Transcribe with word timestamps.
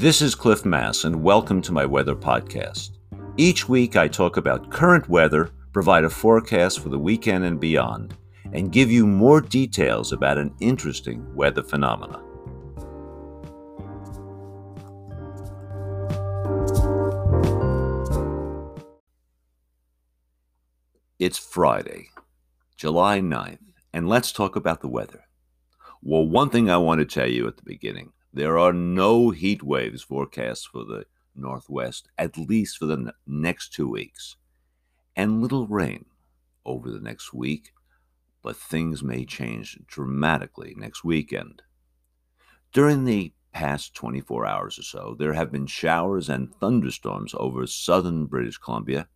This 0.00 0.22
is 0.22 0.34
Cliff 0.34 0.64
Mass, 0.64 1.04
and 1.04 1.22
welcome 1.22 1.60
to 1.60 1.72
my 1.72 1.84
weather 1.84 2.14
podcast. 2.14 2.92
Each 3.36 3.68
week, 3.68 3.96
I 3.96 4.08
talk 4.08 4.38
about 4.38 4.70
current 4.70 5.06
weather, 5.10 5.50
provide 5.74 6.04
a 6.04 6.08
forecast 6.08 6.80
for 6.80 6.88
the 6.88 6.98
weekend 6.98 7.44
and 7.44 7.60
beyond, 7.60 8.16
and 8.54 8.72
give 8.72 8.90
you 8.90 9.06
more 9.06 9.42
details 9.42 10.12
about 10.12 10.38
an 10.38 10.54
interesting 10.58 11.22
weather 11.34 11.62
phenomena. 11.62 12.18
It's 21.18 21.36
Friday, 21.36 22.08
July 22.74 23.20
9th, 23.20 23.58
and 23.92 24.08
let's 24.08 24.32
talk 24.32 24.56
about 24.56 24.80
the 24.80 24.88
weather. 24.88 25.24
Well, 26.02 26.26
one 26.26 26.48
thing 26.48 26.70
I 26.70 26.78
want 26.78 27.00
to 27.00 27.04
tell 27.04 27.28
you 27.28 27.46
at 27.46 27.58
the 27.58 27.64
beginning 27.64 28.14
there 28.32 28.58
are 28.58 28.72
no 28.72 29.30
heat 29.30 29.62
waves 29.62 30.02
forecast 30.02 30.68
for 30.68 30.84
the 30.84 31.06
Northwest, 31.34 32.08
at 32.18 32.36
least 32.36 32.78
for 32.78 32.86
the 32.86 33.12
next 33.26 33.72
two 33.72 33.88
weeks, 33.88 34.36
and 35.16 35.40
little 35.40 35.66
rain 35.66 36.06
over 36.64 36.90
the 36.90 37.00
next 37.00 37.32
week, 37.32 37.72
but 38.42 38.56
things 38.56 39.02
may 39.02 39.24
change 39.24 39.78
dramatically 39.86 40.74
next 40.76 41.04
weekend. 41.04 41.62
During 42.72 43.04
the 43.04 43.32
past 43.52 43.94
24 43.94 44.46
hours 44.46 44.78
or 44.78 44.82
so, 44.82 45.16
there 45.18 45.32
have 45.32 45.50
been 45.50 45.66
showers 45.66 46.28
and 46.28 46.54
thunderstorms 46.54 47.34
over 47.36 47.66
southern 47.66 48.26
British 48.26 48.58
Columbia 48.58 49.08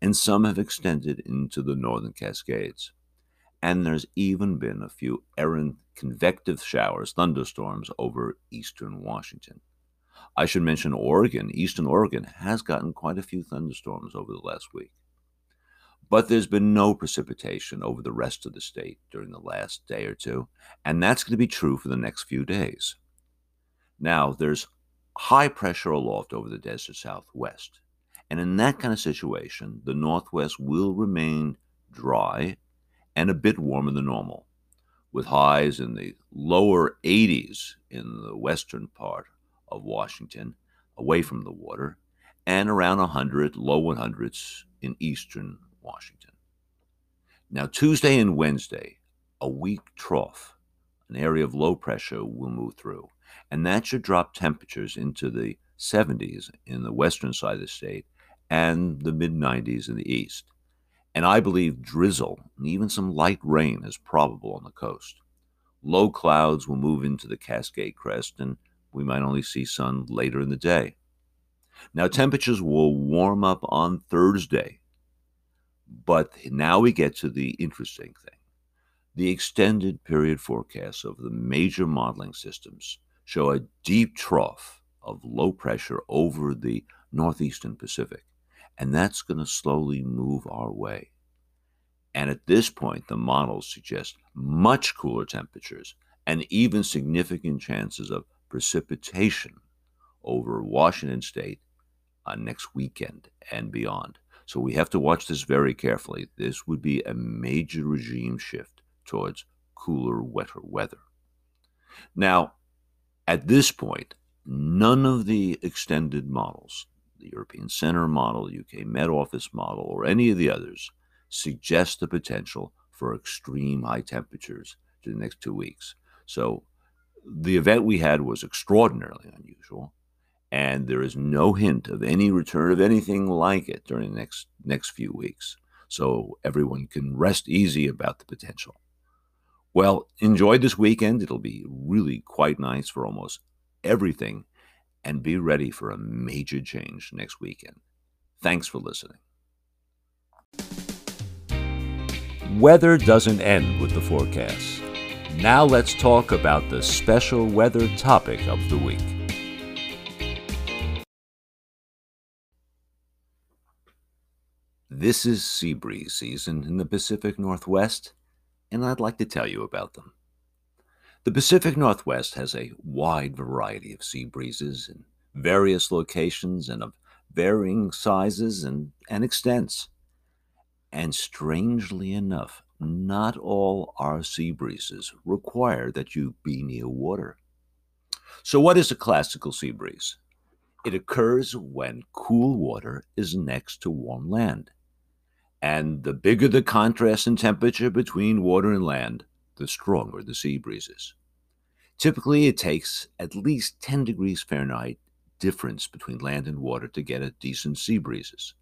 and 0.00 0.16
some 0.16 0.44
have 0.44 0.58
extended 0.58 1.20
into 1.20 1.62
the 1.62 1.74
northern 1.74 2.12
Cascades. 2.12 2.92
And 3.62 3.86
there's 3.86 4.06
even 4.16 4.58
been 4.58 4.82
a 4.82 4.88
few 4.88 5.22
errant 5.38 5.76
convective 5.94 6.60
showers, 6.62 7.12
thunderstorms 7.12 7.90
over 7.98 8.38
eastern 8.50 9.02
Washington. 9.02 9.60
I 10.36 10.46
should 10.46 10.62
mention 10.62 10.92
Oregon, 10.92 11.50
eastern 11.54 11.86
Oregon, 11.86 12.24
has 12.24 12.62
gotten 12.62 12.92
quite 12.92 13.18
a 13.18 13.22
few 13.22 13.42
thunderstorms 13.42 14.14
over 14.14 14.32
the 14.32 14.40
last 14.40 14.68
week. 14.74 14.92
But 16.08 16.28
there's 16.28 16.46
been 16.46 16.74
no 16.74 16.94
precipitation 16.94 17.82
over 17.82 18.02
the 18.02 18.12
rest 18.12 18.44
of 18.44 18.52
the 18.52 18.60
state 18.60 18.98
during 19.10 19.30
the 19.30 19.38
last 19.38 19.86
day 19.86 20.06
or 20.06 20.14
two, 20.14 20.48
and 20.84 21.02
that's 21.02 21.24
going 21.24 21.32
to 21.32 21.38
be 21.38 21.46
true 21.46 21.76
for 21.76 21.88
the 21.88 21.96
next 21.96 22.24
few 22.24 22.44
days. 22.44 22.96
Now, 23.98 24.32
there's 24.32 24.66
high 25.16 25.48
pressure 25.48 25.90
aloft 25.90 26.32
over 26.32 26.48
the 26.48 26.58
desert 26.58 26.96
southwest, 26.96 27.80
and 28.28 28.40
in 28.40 28.56
that 28.56 28.78
kind 28.78 28.92
of 28.92 29.00
situation, 29.00 29.80
the 29.84 29.94
Northwest 29.94 30.58
will 30.58 30.92
remain 30.92 31.56
dry 31.90 32.56
and 33.14 33.30
a 33.30 33.34
bit 33.34 33.58
warmer 33.58 33.92
than 33.92 34.06
normal, 34.06 34.46
with 35.12 35.26
highs 35.26 35.80
in 35.80 35.94
the 35.94 36.14
lower 36.32 36.96
80s 37.04 37.74
in 37.90 38.22
the 38.22 38.36
western 38.36 38.88
part 38.88 39.26
of 39.68 39.84
Washington, 39.84 40.54
away 40.96 41.22
from 41.22 41.44
the 41.44 41.52
water, 41.52 41.98
and 42.46 42.68
around 42.68 42.98
100, 42.98 43.56
low 43.56 43.82
100s 43.82 44.64
in 44.80 44.96
eastern 44.98 45.58
Washington. 45.80 46.32
Now, 47.50 47.66
Tuesday 47.66 48.18
and 48.18 48.36
Wednesday, 48.36 48.98
a 49.40 49.48
weak 49.48 49.80
trough, 49.96 50.56
an 51.08 51.16
area 51.16 51.44
of 51.44 51.54
low 51.54 51.76
pressure, 51.76 52.24
will 52.24 52.50
move 52.50 52.74
through, 52.74 53.08
and 53.50 53.66
that 53.66 53.86
should 53.86 54.02
drop 54.02 54.34
temperatures 54.34 54.96
into 54.96 55.30
the 55.30 55.58
70s 55.78 56.50
in 56.66 56.82
the 56.82 56.92
western 56.92 57.32
side 57.32 57.54
of 57.54 57.60
the 57.60 57.68
state 57.68 58.06
and 58.48 59.02
the 59.02 59.12
mid 59.12 59.34
90s 59.34 59.88
in 59.88 59.96
the 59.96 60.10
east. 60.10 60.44
And 61.14 61.26
I 61.26 61.40
believe 61.40 61.82
drizzle 61.82 62.40
and 62.56 62.66
even 62.66 62.88
some 62.88 63.14
light 63.14 63.38
rain 63.42 63.82
is 63.84 63.98
probable 63.98 64.54
on 64.54 64.64
the 64.64 64.70
coast. 64.70 65.16
Low 65.82 66.10
clouds 66.10 66.66
will 66.66 66.76
move 66.76 67.04
into 67.04 67.26
the 67.26 67.36
Cascade 67.36 67.96
Crest, 67.96 68.38
and 68.38 68.56
we 68.92 69.04
might 69.04 69.22
only 69.22 69.42
see 69.42 69.64
sun 69.64 70.06
later 70.08 70.40
in 70.40 70.48
the 70.48 70.56
day. 70.56 70.96
Now, 71.92 72.06
temperatures 72.06 72.62
will 72.62 72.96
warm 72.96 73.42
up 73.42 73.60
on 73.64 73.98
Thursday, 73.98 74.80
but 76.04 76.30
now 76.46 76.78
we 76.78 76.92
get 76.92 77.16
to 77.16 77.28
the 77.28 77.50
interesting 77.52 78.14
thing. 78.24 78.38
The 79.14 79.30
extended 79.30 80.04
period 80.04 80.40
forecasts 80.40 81.04
of 81.04 81.18
the 81.18 81.30
major 81.30 81.86
modeling 81.86 82.32
systems 82.32 82.98
show 83.24 83.50
a 83.50 83.60
deep 83.84 84.16
trough 84.16 84.80
of 85.02 85.20
low 85.24 85.52
pressure 85.52 86.00
over 86.08 86.54
the 86.54 86.84
northeastern 87.10 87.76
Pacific 87.76 88.24
and 88.78 88.94
that's 88.94 89.22
going 89.22 89.38
to 89.38 89.46
slowly 89.46 90.02
move 90.02 90.44
our 90.48 90.72
way. 90.72 91.10
And 92.14 92.30
at 92.30 92.46
this 92.46 92.70
point, 92.70 93.08
the 93.08 93.16
models 93.16 93.72
suggest 93.72 94.16
much 94.34 94.96
cooler 94.96 95.24
temperatures 95.24 95.94
and 96.26 96.46
even 96.50 96.82
significant 96.82 97.60
chances 97.60 98.10
of 98.10 98.24
precipitation 98.48 99.54
over 100.22 100.62
Washington 100.62 101.22
state 101.22 101.60
uh, 102.26 102.36
next 102.36 102.74
weekend 102.74 103.28
and 103.50 103.72
beyond. 103.72 104.18
So 104.46 104.60
we 104.60 104.74
have 104.74 104.90
to 104.90 105.00
watch 105.00 105.26
this 105.26 105.42
very 105.42 105.74
carefully. 105.74 106.28
This 106.36 106.66
would 106.66 106.82
be 106.82 107.02
a 107.02 107.14
major 107.14 107.84
regime 107.84 108.38
shift 108.38 108.82
towards 109.06 109.44
cooler, 109.74 110.22
wetter 110.22 110.60
weather. 110.62 110.98
Now, 112.14 112.54
at 113.26 113.48
this 113.48 113.72
point, 113.72 114.14
none 114.44 115.06
of 115.06 115.26
the 115.26 115.58
extended 115.62 116.28
models 116.28 116.86
the 117.22 117.30
European 117.32 117.68
Center 117.68 118.08
model, 118.08 118.46
UK 118.46 118.84
Met 118.84 119.08
Office 119.08 119.50
model, 119.52 119.84
or 119.84 120.04
any 120.04 120.30
of 120.30 120.38
the 120.38 120.50
others 120.50 120.90
suggest 121.28 122.00
the 122.00 122.08
potential 122.08 122.72
for 122.90 123.14
extreme 123.14 123.82
high 123.82 124.00
temperatures 124.00 124.76
to 125.02 125.10
the 125.10 125.18
next 125.18 125.40
two 125.40 125.54
weeks. 125.54 125.94
So 126.26 126.64
the 127.24 127.56
event 127.56 127.84
we 127.84 127.98
had 127.98 128.20
was 128.20 128.42
extraordinarily 128.42 129.32
unusual, 129.36 129.92
and 130.50 130.86
there 130.86 131.02
is 131.02 131.16
no 131.16 131.54
hint 131.54 131.88
of 131.88 132.02
any 132.02 132.30
return 132.30 132.72
of 132.72 132.80
anything 132.80 133.26
like 133.26 133.68
it 133.68 133.84
during 133.84 134.12
the 134.12 134.18
next 134.18 134.48
next 134.64 134.90
few 134.90 135.12
weeks. 135.12 135.56
So 135.88 136.38
everyone 136.44 136.86
can 136.86 137.16
rest 137.16 137.48
easy 137.48 137.86
about 137.86 138.18
the 138.18 138.24
potential. 138.24 138.80
Well, 139.74 140.08
enjoy 140.18 140.58
this 140.58 140.76
weekend. 140.76 141.22
It'll 141.22 141.38
be 141.38 141.64
really 141.66 142.22
quite 142.26 142.58
nice 142.58 142.88
for 142.90 143.06
almost 143.06 143.40
everything 143.82 144.44
and 145.04 145.22
be 145.22 145.36
ready 145.36 145.70
for 145.70 145.90
a 145.90 145.98
major 145.98 146.60
change 146.60 147.10
next 147.12 147.40
weekend. 147.40 147.80
Thanks 148.40 148.66
for 148.66 148.78
listening. 148.78 149.18
Weather 152.58 152.98
doesn't 152.98 153.40
end 153.40 153.80
with 153.80 153.92
the 153.92 154.00
forecast. 154.00 154.82
Now 155.36 155.64
let's 155.64 155.94
talk 155.94 156.32
about 156.32 156.68
the 156.68 156.82
special 156.82 157.46
weather 157.46 157.88
topic 157.96 158.46
of 158.46 158.58
the 158.68 158.76
week. 158.76 159.00
This 164.90 165.24
is 165.24 165.42
sea 165.42 165.72
breeze 165.72 166.12
season 166.12 166.64
in 166.64 166.76
the 166.76 166.84
Pacific 166.84 167.38
Northwest, 167.38 168.12
and 168.70 168.84
I'd 168.84 169.00
like 169.00 169.16
to 169.18 169.24
tell 169.24 169.46
you 169.46 169.62
about 169.62 169.94
them. 169.94 170.12
The 171.24 171.30
Pacific 171.30 171.76
Northwest 171.76 172.34
has 172.34 172.52
a 172.52 172.72
wide 172.82 173.36
variety 173.36 173.94
of 173.94 174.02
sea 174.02 174.24
breezes 174.24 174.90
in 174.92 175.04
various 175.40 175.92
locations 175.92 176.68
and 176.68 176.82
of 176.82 176.94
varying 177.32 177.92
sizes 177.92 178.64
and, 178.64 178.90
and 179.08 179.22
extents. 179.22 179.88
And 180.90 181.14
strangely 181.14 182.12
enough, 182.12 182.64
not 182.80 183.36
all 183.36 183.94
our 183.98 184.24
sea 184.24 184.50
breezes 184.50 185.14
require 185.24 185.92
that 185.92 186.16
you 186.16 186.34
be 186.42 186.64
near 186.64 186.88
water. 186.88 187.36
So, 188.42 188.58
what 188.58 188.76
is 188.76 188.90
a 188.90 188.96
classical 188.96 189.52
sea 189.52 189.70
breeze? 189.70 190.16
It 190.84 190.92
occurs 190.92 191.54
when 191.54 192.02
cool 192.12 192.56
water 192.56 193.04
is 193.16 193.36
next 193.36 193.80
to 193.82 193.90
warm 193.90 194.28
land. 194.28 194.72
And 195.62 196.02
the 196.02 196.12
bigger 196.12 196.48
the 196.48 196.62
contrast 196.62 197.28
in 197.28 197.36
temperature 197.36 197.90
between 197.90 198.42
water 198.42 198.72
and 198.72 198.84
land, 198.84 199.24
the 199.56 199.68
stronger 199.68 200.22
the 200.22 200.34
sea 200.34 200.58
breezes. 200.58 201.14
Typically, 202.02 202.48
it 202.48 202.56
takes 202.56 203.06
at 203.20 203.36
least 203.36 203.80
10 203.80 204.02
degrees 204.02 204.42
Fahrenheit 204.42 204.98
difference 205.38 205.86
between 205.86 206.18
land 206.18 206.48
and 206.48 206.58
water 206.58 206.88
to 206.88 207.00
get 207.00 207.22
a 207.22 207.30
decent 207.38 207.78
sea 207.78 207.98
breezes. 207.98 208.54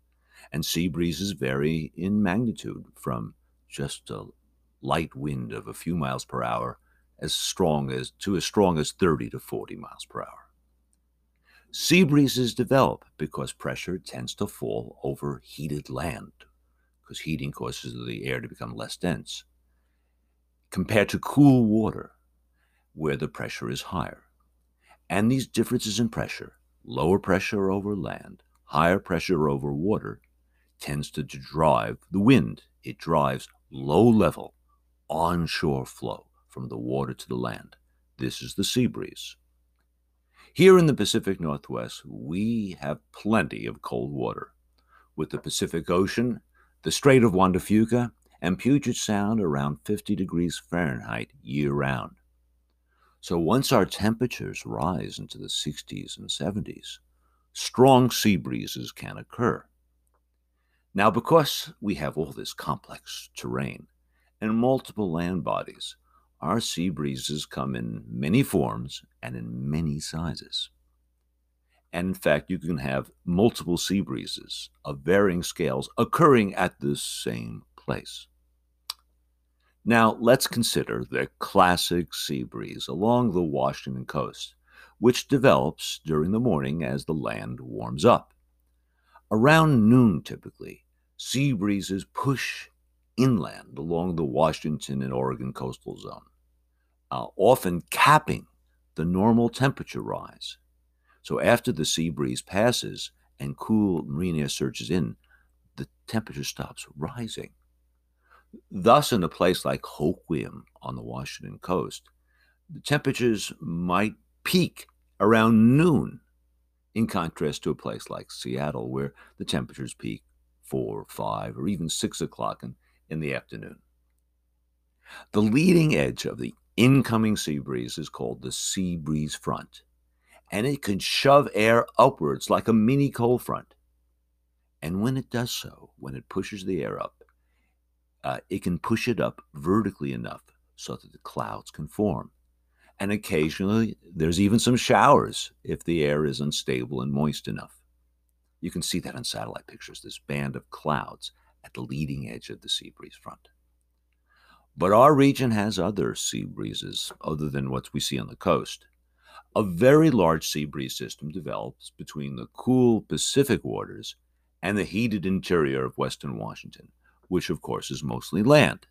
And 0.53 0.63
sea 0.63 0.89
breezes 0.89 1.33
vary 1.33 1.91
in 1.97 2.23
magnitude 2.23 2.85
from 2.95 3.33
just 3.67 4.11
a 4.11 4.27
light 4.83 5.17
wind 5.17 5.55
of 5.55 5.67
a 5.67 5.73
few 5.73 5.97
miles 5.97 6.27
per 6.27 6.43
hour 6.43 6.81
as 7.19 7.35
strong 7.35 7.91
as 7.91 8.11
to 8.19 8.37
as 8.37 8.45
strong 8.45 8.77
as 8.77 8.93
30 8.93 9.31
to 9.31 9.39
40 9.39 9.75
miles 9.75 10.05
per 10.05 10.21
hour. 10.21 10.51
Sea 11.71 12.05
breezes 12.05 12.53
develop 12.53 13.07
because 13.17 13.55
pressure 13.55 13.97
tends 13.97 14.35
to 14.35 14.47
fall 14.47 14.99
over 15.03 15.41
heated 15.43 15.89
land, 15.89 16.33
because 17.01 17.21
heating 17.21 17.53
causes 17.53 17.95
the 18.07 18.27
air 18.27 18.43
to 18.43 18.49
become 18.49 18.77
less 18.77 18.99
dense 18.99 19.45
compared 20.71 21.09
to 21.09 21.19
cool 21.19 21.65
water, 21.65 22.13
where 22.95 23.17
the 23.17 23.29
pressure 23.29 23.71
is 23.71 23.83
higher. 23.83 24.23
And 25.09 25.31
these 25.31 25.47
differences 25.47 25.99
in 25.99 26.09
pressure, 26.09 26.55
lower 26.85 27.19
pressure 27.19 27.71
over 27.71 27.97
land, 27.97 28.43
higher 28.65 28.99
pressure 28.99 29.49
over 29.49 29.73
water, 29.73 30.21
tends 30.81 31.11
to 31.13 31.23
drive 31.23 31.99
the 32.11 32.21
wind. 32.21 32.63
It 32.83 32.99
drives 32.99 33.49
low 33.71 34.09
level, 34.09 34.55
onshore 35.09 35.87
flow 35.87 36.27
from 36.49 36.69
the 36.69 36.79
water 36.79 37.15
to 37.15 37.29
the 37.29 37.37
land. 37.37 37.77
This 38.19 38.43
is 38.43 38.55
the 38.55 38.65
sea 38.65 38.87
breeze. 38.87 39.37
Here 40.53 40.79
in 40.79 40.87
the 40.87 40.95
Pacific 40.95 41.41
Northwest, 41.41 42.03
we 42.05 42.77
have 42.81 42.99
plenty 43.13 43.67
of 43.67 43.83
cold 43.83 44.13
water, 44.13 44.53
with 45.15 45.31
the 45.31 45.39
Pacific 45.39 45.89
Ocean, 45.89 46.41
the 46.83 46.91
Strait 46.91 47.23
of 47.23 47.33
Juan 47.33 47.53
de 47.53 47.61
Fuca, 47.61 48.13
and 48.43 48.59
Puget 48.59 48.97
Sound 48.97 49.41
around 49.41 49.79
50 49.85 50.17
degrees 50.17 50.61
Fahrenheit 50.71 51.31
year 51.43 51.73
round. 51.73 52.17
So 53.21 53.39
once 53.39 53.71
our 53.71 53.85
temperatures 53.85 54.65
rise 54.65 55.19
into 55.19 55.37
the 55.37 55.47
60s 55.47 56.19
and 56.19 56.29
70s, 56.29 56.99
strong 57.53 58.11
sea 58.11 58.37
breezes 58.37 58.93
can 58.93 59.19
occur. 59.19 59.65
Now, 60.95 61.11
because 61.11 61.73
we 61.81 61.95
have 61.97 62.17
all 62.17 62.33
this 62.33 62.53
complex 62.53 63.29
terrain 63.37 63.87
and 64.41 64.57
multiple 64.57 65.13
land 65.13 65.45
bodies, 65.45 65.97
our 66.41 66.61
sea 66.61 66.89
breezes 66.89 67.45
come 67.45 67.77
in 67.77 68.03
many 68.09 68.43
forms 68.43 69.03
and 69.23 69.37
in 69.37 69.71
many 69.71 70.01
sizes. 70.01 70.71
And 71.93 72.09
in 72.09 72.15
fact, 72.15 72.51
you 72.51 72.59
can 72.59 72.79
have 72.79 73.11
multiple 73.25 73.77
sea 73.77 74.01
breezes 74.01 74.71
of 74.85 75.01
varying 75.01 75.43
scales 75.43 75.91
occurring 75.99 76.55
at 76.55 76.81
the 76.81 76.97
same 76.97 77.65
place. 77.77 78.27
Now, 79.85 80.17
let's 80.21 80.47
consider 80.47 81.05
the 81.05 81.29
classic 81.39 82.15
sea 82.15 82.43
breeze 82.43 82.87
along 82.87 83.33
the 83.33 83.43
Washington 83.43 84.05
coast, 84.05 84.55
which 84.99 85.29
develops 85.29 86.01
during 86.05 86.33
the 86.33 86.41
morning 86.41 86.85
as 86.85 87.05
the 87.05 87.15
land 87.15 87.61
warms 87.61 88.05
up. 88.05 88.35
Around 89.31 89.89
noon, 89.89 90.23
typically, 90.23 90.85
sea 91.17 91.53
breezes 91.53 92.05
push 92.05 92.69
inland 93.17 93.79
along 93.79 94.17
the 94.17 94.25
Washington 94.25 95.03
and 95.03 95.13
Oregon 95.13 95.53
coastal 95.53 95.97
zone, 95.97 96.27
uh, 97.11 97.29
often 97.37 97.83
capping 97.91 98.47
the 98.97 99.05
normal 99.05 99.49
temperature 99.49 100.03
rise. 100.03 100.59
So, 101.23 101.41
after 101.41 101.73
the 101.73 101.85
sea 101.87 102.11
breeze 102.11 102.43
passes 102.43 103.13
and 103.39 103.57
cool 103.57 104.05
marine 104.05 104.39
air 104.39 104.49
surges 104.49 104.91
in, 104.91 105.17
the 105.77 105.89
temperature 106.07 106.45
stops 106.45 106.87
rising. 106.97 107.51
Thus, 108.71 109.13
in 109.13 109.23
a 109.23 109.29
place 109.29 109.65
like 109.65 109.83
Hoquiam 109.83 110.63
on 110.83 110.97
the 110.97 111.03
Washington 111.03 111.59
coast, 111.59 112.09
the 112.69 112.81
temperatures 112.81 113.53
might 113.61 114.15
peak 114.45 114.87
around 115.21 115.77
noon, 115.77 116.21
in 116.95 117.07
contrast 117.07 117.63
to 117.63 117.71
a 117.71 117.75
place 117.75 118.11
like 118.11 118.31
Seattle, 118.31 118.91
where 118.91 119.15
the 119.39 119.45
temperatures 119.45 119.95
peak 119.95 120.23
four, 120.63 121.07
five, 121.09 121.57
or 121.57 121.69
even 121.69 121.89
six 121.89 122.21
o'clock 122.21 122.63
in, 122.63 122.75
in 123.09 123.21
the 123.21 123.35
afternoon. 123.35 123.77
The 125.33 125.43
leading 125.43 125.95
edge 125.97 126.25
of 126.25 126.39
the 126.39 126.55
incoming 126.77 127.37
sea 127.37 127.59
breeze 127.59 127.99
is 127.99 128.09
called 128.09 128.43
the 128.43 128.53
sea 128.53 128.97
breeze 128.97 129.35
front, 129.35 129.83
and 130.51 130.67
it 130.67 130.83
can 130.83 130.99
shove 130.99 131.49
air 131.55 131.87
upwards 131.99 132.51
like 132.51 132.69
a 132.69 132.73
mini 132.73 133.11
cold 133.11 133.43
front. 133.43 133.75
And 134.83 135.03
when 135.03 135.17
it 135.17 135.31
does 135.31 135.51
so, 135.51 135.91
when 135.99 136.15
it 136.15 136.29
pushes 136.29 136.65
the 136.65 136.83
air 136.83 137.01
up, 137.01 137.20
uh, 138.23 138.39
it 138.49 138.63
can 138.63 138.79
push 138.79 139.09
it 139.09 139.21
up 139.21 139.43
vertically 139.55 140.13
enough 140.13 140.43
so 140.77 140.97
that 140.97 141.13
the 141.13 141.19
clouds 141.19 141.71
can 141.71 141.89
form. 141.89 142.31
And 142.99 143.11
occasionally, 143.11 143.97
there's 144.15 144.41
even 144.41 144.59
some 144.59 144.77
showers 144.77 145.53
if 145.65 145.85
the 145.85 146.05
air 146.05 146.27
is 146.27 146.41
unstable 146.41 147.01
and 147.01 147.13
moist 147.13 147.49
enough. 147.49 147.81
You 148.61 148.71
can 148.71 148.83
see 148.83 149.01
that 149.01 149.15
on 149.15 149.25
satellite 149.25 149.67
pictures, 149.67 150.03
this 150.03 150.19
band 150.19 150.55
of 150.55 150.69
clouds 150.71 151.33
at 151.65 151.73
the 151.73 151.81
leading 151.81 152.29
edge 152.29 152.51
of 152.51 152.61
the 152.61 152.69
sea 152.69 152.93
breeze 152.95 153.19
front. 153.21 153.49
But 154.77 154.93
our 154.93 155.15
region 155.15 155.51
has 155.51 155.79
other 155.79 156.15
sea 156.15 156.45
breezes 156.45 157.13
other 157.23 157.49
than 157.49 157.71
what 157.71 157.93
we 157.93 158.01
see 158.01 158.19
on 158.19 158.29
the 158.29 158.37
coast. 158.37 158.87
A 159.57 159.63
very 159.63 160.11
large 160.11 160.47
sea 160.47 160.65
breeze 160.65 160.97
system 160.97 161.31
develops 161.31 161.91
between 161.97 162.37
the 162.37 162.47
cool 162.53 163.01
Pacific 163.01 163.65
waters 163.65 164.17
and 164.63 164.77
the 164.77 164.85
heated 164.85 165.25
interior 165.25 165.85
of 165.85 165.99
western 165.99 166.39
Washington 166.39 166.89
which 167.31 167.49
of 167.49 167.63
course 167.63 167.93
is 167.93 168.03
mostly 168.03 168.43
land. 168.43 168.89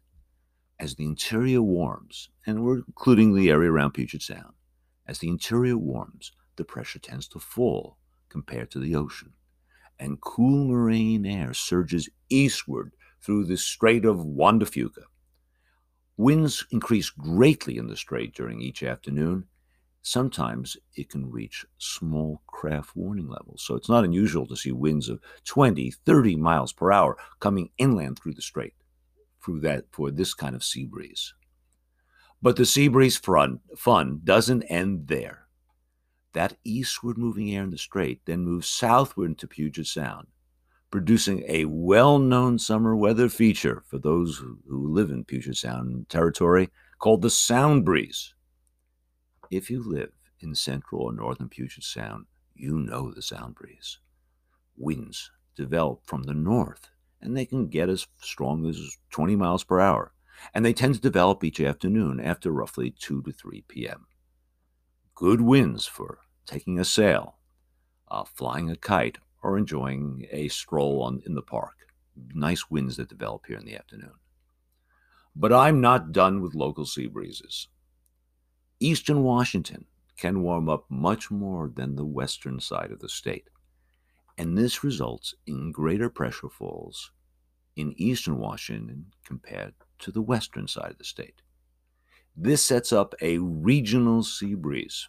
As 0.79 0.95
the 0.95 1.03
interior 1.03 1.61
warms, 1.61 2.29
and 2.47 2.63
we're 2.63 2.77
including 2.77 3.35
the 3.35 3.51
area 3.51 3.69
around 3.69 3.91
Puget 3.91 4.21
Sound, 4.21 4.53
as 5.05 5.19
the 5.19 5.27
interior 5.27 5.77
warms, 5.77 6.31
the 6.55 6.63
pressure 6.63 6.99
tends 6.99 7.27
to 7.27 7.39
fall 7.39 7.97
compared 8.29 8.71
to 8.71 8.79
the 8.79 8.95
ocean, 8.95 9.33
and 9.99 10.21
cool 10.21 10.69
marine 10.69 11.25
air 11.25 11.53
surges 11.53 12.07
eastward 12.29 12.93
through 13.21 13.43
the 13.43 13.57
Strait 13.57 14.05
of 14.05 14.23
Juan 14.23 14.59
de 14.59 14.65
Fuca. 14.65 15.03
Winds 16.15 16.65
increase 16.71 17.09
greatly 17.09 17.77
in 17.77 17.87
the 17.87 17.97
strait 17.97 18.33
during 18.33 18.61
each 18.61 18.83
afternoon, 18.83 19.47
sometimes 20.01 20.77
it 20.95 21.09
can 21.09 21.29
reach 21.29 21.65
small 21.77 22.41
craft 22.47 22.95
warning 22.95 23.27
levels. 23.27 23.63
So 23.63 23.75
it's 23.75 23.89
not 23.89 24.03
unusual 24.03 24.45
to 24.47 24.55
see 24.55 24.71
winds 24.71 25.09
of 25.09 25.19
20, 25.45 25.91
30 25.91 26.35
miles 26.35 26.73
per 26.73 26.91
hour 26.91 27.17
coming 27.39 27.69
inland 27.77 28.19
through 28.19 28.33
the 28.33 28.41
strait 28.41 28.73
through 29.43 29.61
that 29.61 29.85
for 29.91 30.11
this 30.11 30.33
kind 30.33 30.55
of 30.55 30.63
sea 30.63 30.85
breeze. 30.85 31.33
But 32.41 32.55
the 32.55 32.65
sea 32.65 32.87
breeze 32.87 33.17
front, 33.17 33.61
fun 33.77 34.21
doesn't 34.23 34.63
end 34.63 35.07
there. 35.07 35.47
That 36.33 36.57
eastward 36.63 37.17
moving 37.17 37.53
air 37.53 37.63
in 37.63 37.71
the 37.71 37.77
strait 37.77 38.21
then 38.25 38.45
moves 38.45 38.67
southward 38.67 39.31
into 39.31 39.47
Puget 39.47 39.87
Sound, 39.87 40.27
producing 40.91 41.43
a 41.47 41.65
well 41.65 42.19
known 42.19 42.59
summer 42.59 42.95
weather 42.95 43.27
feature 43.29 43.83
for 43.87 43.97
those 43.97 44.37
who 44.37 44.93
live 44.93 45.09
in 45.09 45.25
Puget 45.25 45.57
Sound 45.57 46.07
territory 46.07 46.69
called 46.99 47.21
the 47.21 47.29
Sound 47.29 47.83
Breeze. 47.83 48.33
If 49.49 49.71
you 49.71 49.81
live 49.81 50.11
in 50.39 50.53
central 50.53 51.01
or 51.01 51.11
northern 51.11 51.49
Puget 51.49 51.83
Sound, 51.83 52.27
you 52.55 52.77
know 52.77 53.11
the 53.11 53.23
sound 53.23 53.55
breeze. 53.55 53.97
Winds 54.77 55.31
develop 55.55 56.01
from 56.05 56.23
the 56.23 56.35
north, 56.35 56.89
and 57.19 57.35
they 57.35 57.47
can 57.47 57.67
get 57.67 57.89
as 57.89 58.05
strong 58.21 58.67
as 58.67 58.97
20 59.09 59.35
miles 59.35 59.63
per 59.63 59.79
hour, 59.79 60.13
and 60.53 60.63
they 60.63 60.73
tend 60.73 60.93
to 60.95 61.01
develop 61.01 61.43
each 61.43 61.59
afternoon 61.59 62.19
after 62.19 62.51
roughly 62.51 62.91
2 62.91 63.23
to 63.23 63.31
3 63.31 63.63
p.m. 63.67 64.05
Good 65.15 65.41
winds 65.41 65.87
for 65.87 66.19
taking 66.45 66.77
a 66.77 66.85
sail, 66.85 67.37
uh, 68.07 68.25
flying 68.25 68.69
a 68.69 68.75
kite, 68.75 69.17
or 69.41 69.57
enjoying 69.57 70.27
a 70.31 70.47
stroll 70.49 71.01
on, 71.01 71.23
in 71.25 71.33
the 71.33 71.41
park. 71.41 71.87
Nice 72.35 72.69
winds 72.69 72.97
that 72.97 73.09
develop 73.09 73.47
here 73.47 73.57
in 73.57 73.65
the 73.65 73.75
afternoon. 73.75 74.13
But 75.35 75.53
I'm 75.53 75.81
not 75.81 76.11
done 76.11 76.41
with 76.41 76.53
local 76.53 76.85
sea 76.85 77.07
breezes. 77.07 77.67
Eastern 78.79 79.23
Washington 79.23 79.85
can 80.17 80.41
warm 80.41 80.69
up 80.69 80.85
much 80.89 81.29
more 81.29 81.71
than 81.73 81.95
the 81.95 82.05
western 82.05 82.59
side 82.59 82.91
of 82.91 82.99
the 82.99 83.09
state. 83.09 83.49
And 84.37 84.57
this 84.57 84.83
results 84.83 85.35
in 85.47 85.71
greater 85.71 86.09
pressure 86.09 86.49
falls 86.49 87.11
in 87.75 87.93
eastern 87.97 88.37
Washington 88.37 89.05
compared 89.25 89.73
to 89.99 90.11
the 90.11 90.21
western 90.21 90.67
side 90.67 90.91
of 90.91 90.97
the 90.97 91.03
state. 91.03 91.41
This 92.35 92.63
sets 92.63 92.93
up 92.93 93.15
a 93.21 93.37
regional 93.39 94.23
sea 94.23 94.55
breeze 94.55 95.07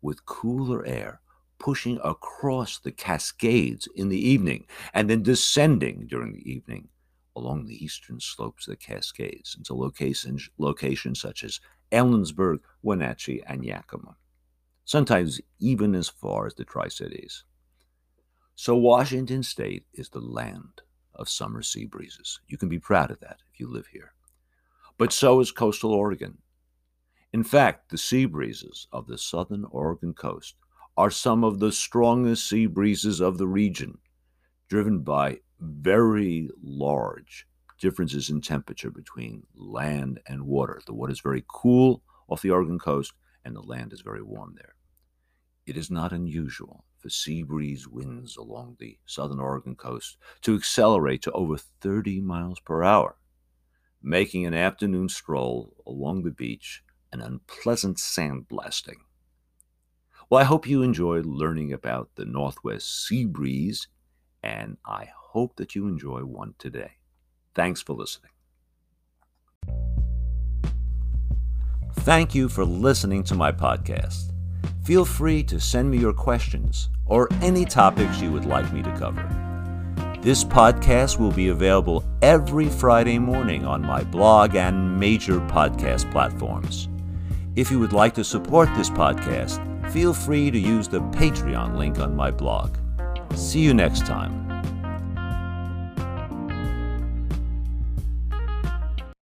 with 0.00 0.24
cooler 0.24 0.84
air 0.86 1.20
pushing 1.58 1.98
across 2.04 2.78
the 2.78 2.92
Cascades 2.92 3.88
in 3.94 4.08
the 4.08 4.28
evening 4.28 4.66
and 4.94 5.08
then 5.08 5.22
descending 5.22 6.06
during 6.08 6.32
the 6.32 6.50
evening 6.50 6.88
along 7.34 7.66
the 7.66 7.84
eastern 7.84 8.20
slopes 8.20 8.66
of 8.66 8.72
the 8.72 8.76
Cascades 8.76 9.54
into 9.56 9.74
locations, 9.74 10.48
locations 10.58 11.20
such 11.20 11.42
as 11.44 11.60
Ellensburg, 11.90 12.58
Wenatchee, 12.82 13.42
and 13.46 13.64
Yakima, 13.64 14.16
sometimes 14.84 15.40
even 15.58 15.94
as 15.94 16.08
far 16.08 16.46
as 16.46 16.54
the 16.54 16.64
Tri 16.64 16.88
Cities. 16.88 17.44
So, 18.54 18.76
Washington 18.76 19.42
State 19.42 19.84
is 19.94 20.08
the 20.10 20.20
land 20.20 20.82
of 21.14 21.28
summer 21.28 21.62
sea 21.62 21.86
breezes. 21.86 22.40
You 22.48 22.58
can 22.58 22.68
be 22.68 22.78
proud 22.78 23.10
of 23.10 23.20
that 23.20 23.38
if 23.52 23.60
you 23.60 23.68
live 23.68 23.86
here. 23.86 24.14
But 24.98 25.12
so 25.12 25.40
is 25.40 25.50
coastal 25.50 25.92
Oregon. 25.92 26.38
In 27.32 27.42
fact, 27.42 27.90
the 27.90 27.98
sea 27.98 28.26
breezes 28.26 28.88
of 28.92 29.06
the 29.06 29.18
southern 29.18 29.64
Oregon 29.64 30.12
coast 30.12 30.56
are 30.96 31.10
some 31.10 31.44
of 31.44 31.58
the 31.58 31.72
strongest 31.72 32.48
sea 32.48 32.66
breezes 32.66 33.20
of 33.20 33.38
the 33.38 33.46
region, 33.46 33.98
driven 34.68 35.00
by 35.00 35.40
very 35.62 36.50
large 36.62 37.46
differences 37.78 38.30
in 38.30 38.40
temperature 38.40 38.90
between 38.90 39.44
land 39.54 40.20
and 40.26 40.46
water. 40.46 40.80
The 40.86 40.94
water 40.94 41.12
is 41.12 41.20
very 41.20 41.44
cool 41.48 42.02
off 42.28 42.42
the 42.42 42.50
Oregon 42.50 42.78
coast, 42.78 43.12
and 43.44 43.56
the 43.56 43.62
land 43.62 43.92
is 43.92 44.00
very 44.00 44.22
warm 44.22 44.54
there. 44.56 44.74
It 45.66 45.76
is 45.76 45.90
not 45.90 46.12
unusual 46.12 46.84
for 46.98 47.08
sea 47.08 47.42
breeze 47.42 47.88
winds 47.88 48.36
along 48.36 48.76
the 48.78 48.98
southern 49.06 49.40
Oregon 49.40 49.74
coast 49.74 50.16
to 50.42 50.54
accelerate 50.54 51.22
to 51.22 51.32
over 51.32 51.56
30 51.56 52.20
miles 52.20 52.60
per 52.60 52.82
hour, 52.82 53.16
making 54.02 54.46
an 54.46 54.54
afternoon 54.54 55.08
stroll 55.08 55.74
along 55.86 56.22
the 56.22 56.30
beach 56.30 56.82
an 57.12 57.20
unpleasant 57.20 57.98
sandblasting. 57.98 58.96
Well, 60.30 60.40
I 60.40 60.44
hope 60.44 60.66
you 60.66 60.82
enjoyed 60.82 61.26
learning 61.26 61.72
about 61.72 62.10
the 62.14 62.24
Northwest 62.24 63.06
sea 63.06 63.26
breeze, 63.26 63.88
and 64.42 64.76
I 64.84 65.08
hope 65.14 65.56
that 65.56 65.74
you 65.74 65.86
enjoy 65.86 66.24
one 66.24 66.54
today. 66.58 66.92
Thanks 67.54 67.80
for 67.82 67.94
listening. 67.94 68.30
Thank 71.94 72.34
you 72.34 72.48
for 72.48 72.64
listening 72.64 73.22
to 73.24 73.34
my 73.34 73.52
podcast. 73.52 74.32
Feel 74.84 75.04
free 75.04 75.42
to 75.44 75.60
send 75.60 75.90
me 75.90 75.98
your 75.98 76.12
questions 76.12 76.88
or 77.06 77.28
any 77.40 77.64
topics 77.64 78.20
you 78.20 78.32
would 78.32 78.46
like 78.46 78.72
me 78.72 78.82
to 78.82 78.90
cover. 78.96 79.22
This 80.20 80.44
podcast 80.44 81.18
will 81.18 81.32
be 81.32 81.48
available 81.48 82.04
every 82.22 82.68
Friday 82.68 83.18
morning 83.18 83.64
on 83.64 83.82
my 83.82 84.02
blog 84.02 84.54
and 84.56 84.98
major 84.98 85.40
podcast 85.40 86.10
platforms. 86.10 86.88
If 87.54 87.70
you 87.70 87.78
would 87.78 87.92
like 87.92 88.14
to 88.14 88.24
support 88.24 88.68
this 88.76 88.88
podcast, 88.88 89.60
feel 89.90 90.14
free 90.14 90.50
to 90.50 90.58
use 90.58 90.88
the 90.88 91.00
Patreon 91.00 91.76
link 91.76 91.98
on 91.98 92.16
my 92.16 92.30
blog. 92.30 92.76
See 93.36 93.60
you 93.60 93.74
next 93.74 94.06
time. 94.06 94.51